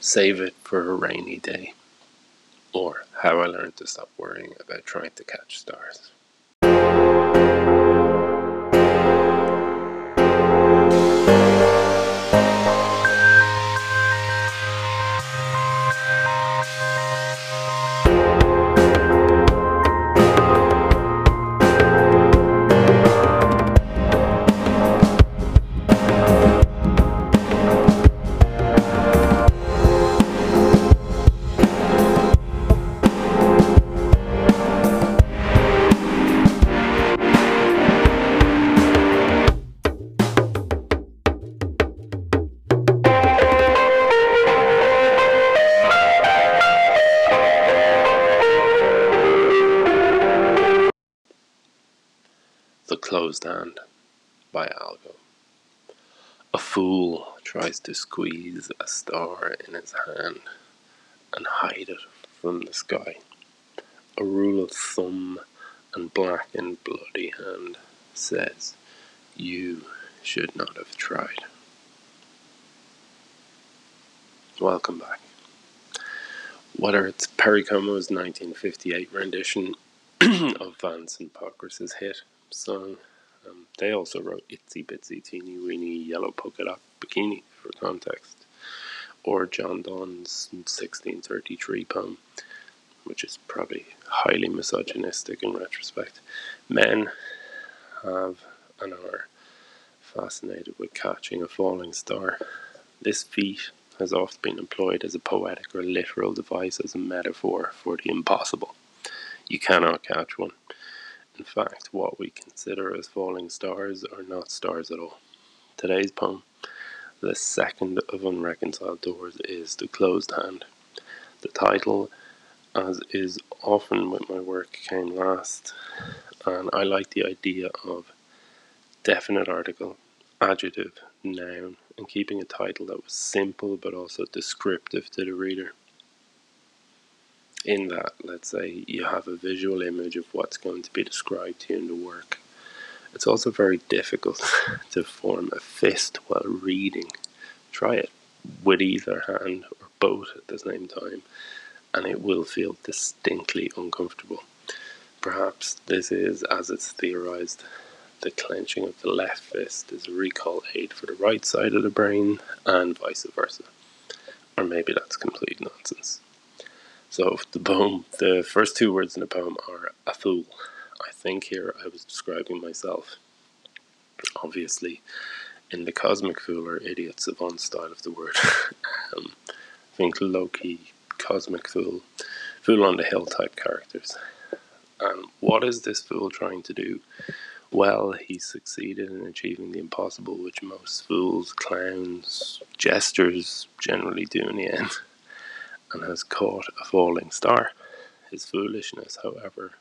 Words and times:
Save 0.00 0.40
it 0.40 0.54
for 0.62 0.90
a 0.90 0.94
rainy 0.94 1.38
day. 1.38 1.74
Or 2.72 3.04
How 3.22 3.40
I 3.40 3.46
Learned 3.46 3.76
to 3.78 3.86
Stop 3.86 4.10
Worrying 4.16 4.54
About 4.60 4.84
Trying 4.86 5.10
to 5.16 5.24
Catch 5.24 5.58
Stars. 5.58 6.12
The 52.88 52.96
Closed 52.96 53.44
Hand 53.44 53.80
by 54.50 54.68
Algo. 54.68 55.16
A 56.54 56.58
fool 56.58 57.36
tries 57.44 57.78
to 57.80 57.92
squeeze 57.92 58.70
a 58.80 58.86
star 58.88 59.56
in 59.68 59.74
his 59.74 59.94
hand 60.06 60.40
and 61.36 61.46
hide 61.46 61.90
it 61.90 62.00
from 62.40 62.62
the 62.62 62.72
sky. 62.72 63.16
A 64.16 64.24
rule 64.24 64.64
of 64.64 64.70
thumb 64.70 65.38
and 65.94 66.14
black 66.14 66.48
and 66.54 66.82
bloody 66.82 67.34
hand 67.36 67.76
says 68.14 68.74
you 69.36 69.84
should 70.22 70.56
not 70.56 70.78
have 70.78 70.96
tried. 70.96 71.44
Welcome 74.58 74.98
back. 74.98 75.20
Whether 76.74 77.06
it's 77.06 77.26
Perry 77.26 77.64
Como's 77.64 78.08
1958 78.10 79.12
rendition 79.12 79.74
of 80.22 80.76
Vance 80.80 81.20
and 81.20 81.30
Pockriss's 81.34 81.92
hit 82.00 82.22
song. 82.50 82.96
Um, 83.48 83.66
they 83.78 83.92
also 83.92 84.20
wrote 84.20 84.44
Itsy 84.48 84.84
Bitsy 84.84 85.22
Teeny 85.22 85.58
Weeny 85.58 85.96
Yellow 85.96 86.30
Polka 86.30 86.64
Dot 86.64 86.80
Bikini 87.00 87.42
for 87.62 87.70
context, 87.78 88.46
or 89.24 89.46
John 89.46 89.82
Donne's 89.82 90.48
1633 90.52 91.84
poem, 91.84 92.18
which 93.04 93.24
is 93.24 93.38
probably 93.48 93.86
highly 94.06 94.48
misogynistic 94.48 95.42
in 95.42 95.52
retrospect. 95.52 96.20
Men 96.68 97.10
have 98.02 98.38
and 98.80 98.92
are 98.92 99.28
fascinated 100.00 100.74
with 100.78 100.94
catching 100.94 101.42
a 101.42 101.48
falling 101.48 101.92
star. 101.92 102.38
This 103.02 103.22
feat 103.22 103.70
has 103.98 104.12
often 104.12 104.38
been 104.42 104.58
employed 104.58 105.04
as 105.04 105.14
a 105.14 105.18
poetic 105.18 105.74
or 105.74 105.82
literal 105.82 106.32
device 106.32 106.80
as 106.80 106.94
a 106.94 106.98
metaphor 106.98 107.72
for 107.74 107.96
the 107.96 108.10
impossible. 108.10 108.74
You 109.48 109.58
cannot 109.58 110.02
catch 110.02 110.38
one. 110.38 110.52
In 111.38 111.44
fact, 111.44 111.90
what 111.92 112.18
we 112.18 112.30
consider 112.30 112.96
as 112.96 113.06
falling 113.06 113.48
stars 113.48 114.04
are 114.04 114.24
not 114.24 114.50
stars 114.50 114.90
at 114.90 114.98
all. 114.98 115.18
Today's 115.76 116.10
poem, 116.10 116.42
the 117.20 117.36
second 117.36 118.00
of 118.08 118.24
Unreconciled 118.24 119.02
Doors, 119.02 119.38
is 119.44 119.76
The 119.76 119.86
Closed 119.86 120.32
Hand. 120.32 120.64
The 121.42 121.48
title, 121.50 122.10
as 122.74 123.00
is 123.12 123.38
often 123.62 124.10
with 124.10 124.28
my 124.28 124.40
work, 124.40 124.72
came 124.72 125.14
last, 125.14 125.74
and 126.44 126.70
I 126.72 126.82
like 126.82 127.10
the 127.10 127.24
idea 127.24 127.70
of 127.84 128.12
definite 129.04 129.48
article, 129.48 129.96
adjective, 130.40 130.92
noun, 131.22 131.76
and 131.96 132.08
keeping 132.08 132.40
a 132.40 132.44
title 132.44 132.86
that 132.86 133.04
was 133.04 133.12
simple 133.12 133.76
but 133.76 133.94
also 133.94 134.24
descriptive 134.32 135.08
to 135.10 135.24
the 135.24 135.32
reader 135.32 135.72
in 137.64 137.88
that, 137.88 138.12
let's 138.24 138.48
say, 138.48 138.84
you 138.86 139.04
have 139.04 139.28
a 139.28 139.36
visual 139.36 139.82
image 139.82 140.16
of 140.16 140.32
what's 140.32 140.56
going 140.56 140.82
to 140.82 140.92
be 140.92 141.04
described 141.04 141.60
to 141.60 141.74
you 141.74 141.78
in 141.80 141.86
the 141.88 142.06
work. 142.06 142.38
It's 143.14 143.26
also 143.26 143.50
very 143.50 143.78
difficult 143.88 144.42
to 144.92 145.02
form 145.04 145.50
a 145.52 145.60
fist 145.60 146.18
while 146.28 146.44
reading. 146.44 147.08
Try 147.72 147.96
it 147.96 148.10
with 148.62 148.80
either 148.80 149.24
hand 149.26 149.64
or 149.80 149.88
both 149.98 150.28
at 150.36 150.46
the 150.46 150.58
same 150.58 150.88
time, 150.88 151.22
and 151.92 152.06
it 152.06 152.22
will 152.22 152.44
feel 152.44 152.76
distinctly 152.84 153.70
uncomfortable. 153.76 154.44
Perhaps 155.20 155.74
this 155.86 156.12
is, 156.12 156.42
as 156.44 156.70
it's 156.70 156.92
theorized, 156.92 157.64
the 158.20 158.30
clenching 158.30 158.84
of 158.84 159.00
the 159.02 159.10
left 159.10 159.40
fist 159.42 159.92
is 159.92 160.06
a 160.06 160.12
recall 160.12 160.62
aid 160.74 160.92
for 160.92 161.06
the 161.06 161.14
right 161.14 161.44
side 161.44 161.74
of 161.74 161.82
the 161.82 161.90
brain, 161.90 162.38
and 162.66 162.98
vice 162.98 163.26
versa. 163.34 163.64
Or 164.56 164.64
maybe 164.64 164.92
that's 164.92 165.16
complete 165.16 165.60
nonsense. 165.60 166.20
So 167.10 167.38
the 167.52 167.60
poem, 167.60 168.04
the 168.18 168.42
first 168.42 168.76
two 168.76 168.92
words 168.92 169.16
in 169.16 169.20
the 169.20 169.26
poem 169.26 169.56
are 169.68 169.92
a 170.06 170.14
fool. 170.14 170.44
I 171.06 171.12
think 171.12 171.44
here 171.44 171.74
I 171.84 171.88
was 171.88 172.04
describing 172.04 172.60
myself. 172.60 173.16
Obviously, 174.42 175.00
in 175.70 175.84
the 175.84 175.92
cosmic 175.92 176.40
fool 176.40 176.68
or 176.68 176.78
idiot 176.78 177.20
savant 177.20 177.60
style 177.60 177.92
of 177.92 178.02
the 178.02 178.10
word. 178.10 178.34
um, 179.16 179.32
think 179.98 180.20
Loki, 180.20 180.92
cosmic 181.18 181.68
fool, 181.68 182.00
fool 182.62 182.84
on 182.84 182.96
the 182.96 183.04
hill 183.04 183.26
type 183.26 183.56
characters. 183.56 184.16
And 185.00 185.26
what 185.40 185.64
is 185.64 185.82
this 185.82 186.00
fool 186.00 186.30
trying 186.30 186.62
to 186.64 186.72
do? 186.72 187.00
Well, 187.70 188.12
he 188.12 188.38
succeeded 188.38 189.10
in 189.10 189.26
achieving 189.26 189.72
the 189.72 189.80
impossible, 189.80 190.36
which 190.36 190.62
most 190.62 191.06
fools, 191.06 191.52
clowns, 191.52 192.62
jesters 192.78 193.68
generally 193.80 194.24
do 194.24 194.48
in 194.48 194.56
the 194.56 194.72
end 194.72 194.90
and 195.92 196.04
has 196.04 196.22
caught 196.22 196.66
a 196.80 196.84
falling 196.84 197.30
star. 197.30 197.72
His 198.30 198.44
foolishness, 198.44 199.18
however, 199.22 199.72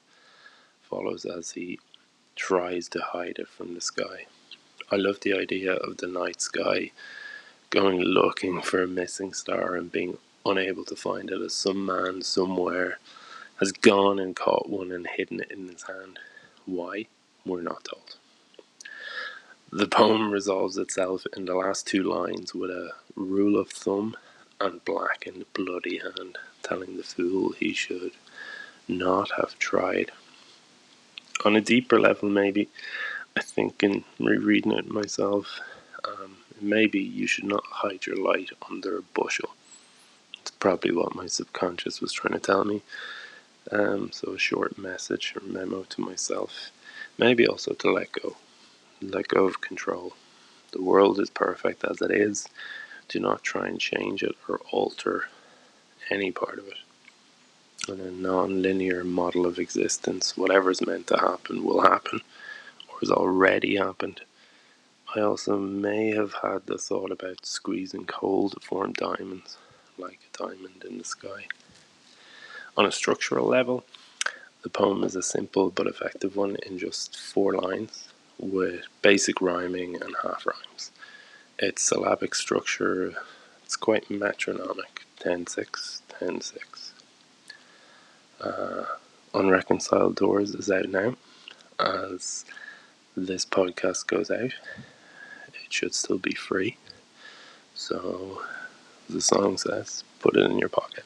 follows 0.81 1.25
as 1.25 1.51
he 1.51 1.79
tries 2.35 2.87
to 2.89 3.01
hide 3.01 3.37
it 3.39 3.47
from 3.47 3.73
the 3.73 3.81
sky. 3.81 4.27
I 4.91 4.95
love 4.95 5.19
the 5.21 5.33
idea 5.33 5.73
of 5.73 5.97
the 5.97 6.07
night 6.07 6.41
sky 6.41 6.91
going 7.69 7.99
looking 7.99 8.61
for 8.61 8.81
a 8.81 8.87
missing 8.87 9.33
star 9.33 9.75
and 9.75 9.91
being 9.91 10.17
unable 10.45 10.85
to 10.85 10.95
find 10.95 11.29
it 11.29 11.41
as 11.41 11.53
some 11.53 11.85
man 11.85 12.21
somewhere 12.21 12.99
has 13.59 13.71
gone 13.71 14.19
and 14.19 14.35
caught 14.35 14.69
one 14.69 14.91
and 14.91 15.07
hidden 15.07 15.41
it 15.41 15.51
in 15.51 15.67
his 15.67 15.83
hand. 15.83 16.19
Why? 16.65 17.07
We're 17.45 17.61
not 17.61 17.83
told. 17.83 18.15
The 19.71 19.87
poem 19.87 20.31
resolves 20.31 20.77
itself 20.77 21.25
in 21.35 21.45
the 21.45 21.55
last 21.55 21.85
two 21.87 22.03
lines 22.03 22.53
with 22.55 22.71
a 22.71 22.91
rule 23.15 23.59
of 23.59 23.69
thumb 23.69 24.15
and 24.59 24.83
blackened 24.85 25.45
bloody 25.53 25.99
hand, 25.99 26.37
telling 26.63 26.97
the 26.97 27.03
fool 27.03 27.51
he 27.51 27.73
should 27.73 28.13
not 28.87 29.31
have 29.37 29.57
tried. 29.59 30.11
On 31.45 31.55
a 31.55 31.61
deeper 31.61 31.99
level, 31.99 32.29
maybe, 32.29 32.69
I 33.35 33.41
think 33.41 33.83
in 33.83 34.03
rereading 34.19 34.71
it 34.71 34.89
myself, 34.89 35.59
um, 36.05 36.37
maybe 36.59 36.99
you 36.99 37.27
should 37.27 37.43
not 37.43 37.63
hide 37.65 38.05
your 38.05 38.15
light 38.15 38.49
under 38.69 38.97
a 38.97 39.01
bushel. 39.01 39.49
It's 40.41 40.51
probably 40.51 40.91
what 40.91 41.15
my 41.15 41.27
subconscious 41.27 42.01
was 42.01 42.13
trying 42.13 42.33
to 42.33 42.39
tell 42.39 42.65
me. 42.65 42.81
Um, 43.71 44.11
so, 44.11 44.33
a 44.33 44.39
short 44.39 44.77
message 44.77 45.33
or 45.35 45.45
memo 45.45 45.83
to 45.83 46.01
myself. 46.01 46.71
Maybe 47.17 47.45
also 47.45 47.73
to 47.73 47.91
let 47.91 48.11
go. 48.13 48.37
Let 49.01 49.27
go 49.27 49.45
of 49.45 49.61
control. 49.61 50.13
The 50.71 50.81
world 50.81 51.19
is 51.19 51.29
perfect 51.29 51.83
as 51.83 52.01
it 52.01 52.11
is 52.11 52.47
do 53.07 53.19
not 53.19 53.43
try 53.43 53.67
and 53.67 53.79
change 53.79 54.23
it 54.23 54.35
or 54.47 54.59
alter 54.71 55.29
any 56.09 56.31
part 56.31 56.59
of 56.59 56.67
it. 56.67 56.77
In 57.89 57.99
a 57.99 58.11
non 58.11 58.61
linear 58.61 59.03
model 59.03 59.45
of 59.45 59.59
existence, 59.59 60.35
whatever 60.35 60.71
is 60.71 60.85
meant 60.85 61.07
to 61.07 61.17
happen 61.17 61.63
will 61.63 61.81
happen, 61.81 62.21
or 62.89 62.99
has 62.99 63.11
already 63.11 63.77
happened. 63.77 64.21
I 65.15 65.21
also 65.21 65.57
may 65.57 66.11
have 66.11 66.33
had 66.41 66.65
the 66.65 66.77
thought 66.77 67.11
about 67.11 67.45
squeezing 67.45 68.05
coal 68.05 68.49
to 68.49 68.59
form 68.59 68.91
diamonds, 68.93 69.57
like 69.97 70.19
a 70.33 70.37
diamond 70.37 70.83
in 70.87 70.97
the 70.97 71.05
sky. 71.05 71.47
On 72.75 72.85
a 72.85 72.91
structural 72.91 73.47
level, 73.47 73.85
the 74.63 74.69
poem 74.69 75.03
is 75.03 75.15
a 75.15 75.23
simple 75.23 75.69
but 75.69 75.87
effective 75.87 76.35
one 76.35 76.57
in 76.65 76.77
just 76.77 77.17
four 77.17 77.53
lines, 77.53 78.09
with 78.37 78.83
basic 79.01 79.41
rhyming 79.41 79.95
and 79.95 80.15
half 80.23 80.45
rhymes 80.45 80.91
its 81.59 81.81
syllabic 81.81 82.35
structure 82.35 83.13
it's 83.63 83.75
quite 83.75 84.09
metronomic 84.09 85.05
10 85.19 85.47
6 85.47 86.01
10 86.19 86.41
6 86.41 86.93
uh, 88.41 88.85
unreconciled 89.33 90.15
doors 90.15 90.53
is 90.53 90.69
out 90.69 90.89
now 90.89 91.15
as 91.79 92.45
this 93.15 93.45
podcast 93.45 94.07
goes 94.07 94.29
out 94.29 94.53
it 95.47 95.69
should 95.69 95.93
still 95.93 96.19
be 96.19 96.33
free 96.33 96.77
so 97.73 98.41
the 99.09 99.21
song 99.21 99.57
says, 99.57 100.03
put 100.19 100.35
it 100.35 100.49
in 100.49 100.57
your 100.57 100.67
pocket. 100.67 101.03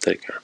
Take 0.00 0.22
care. 0.22 0.40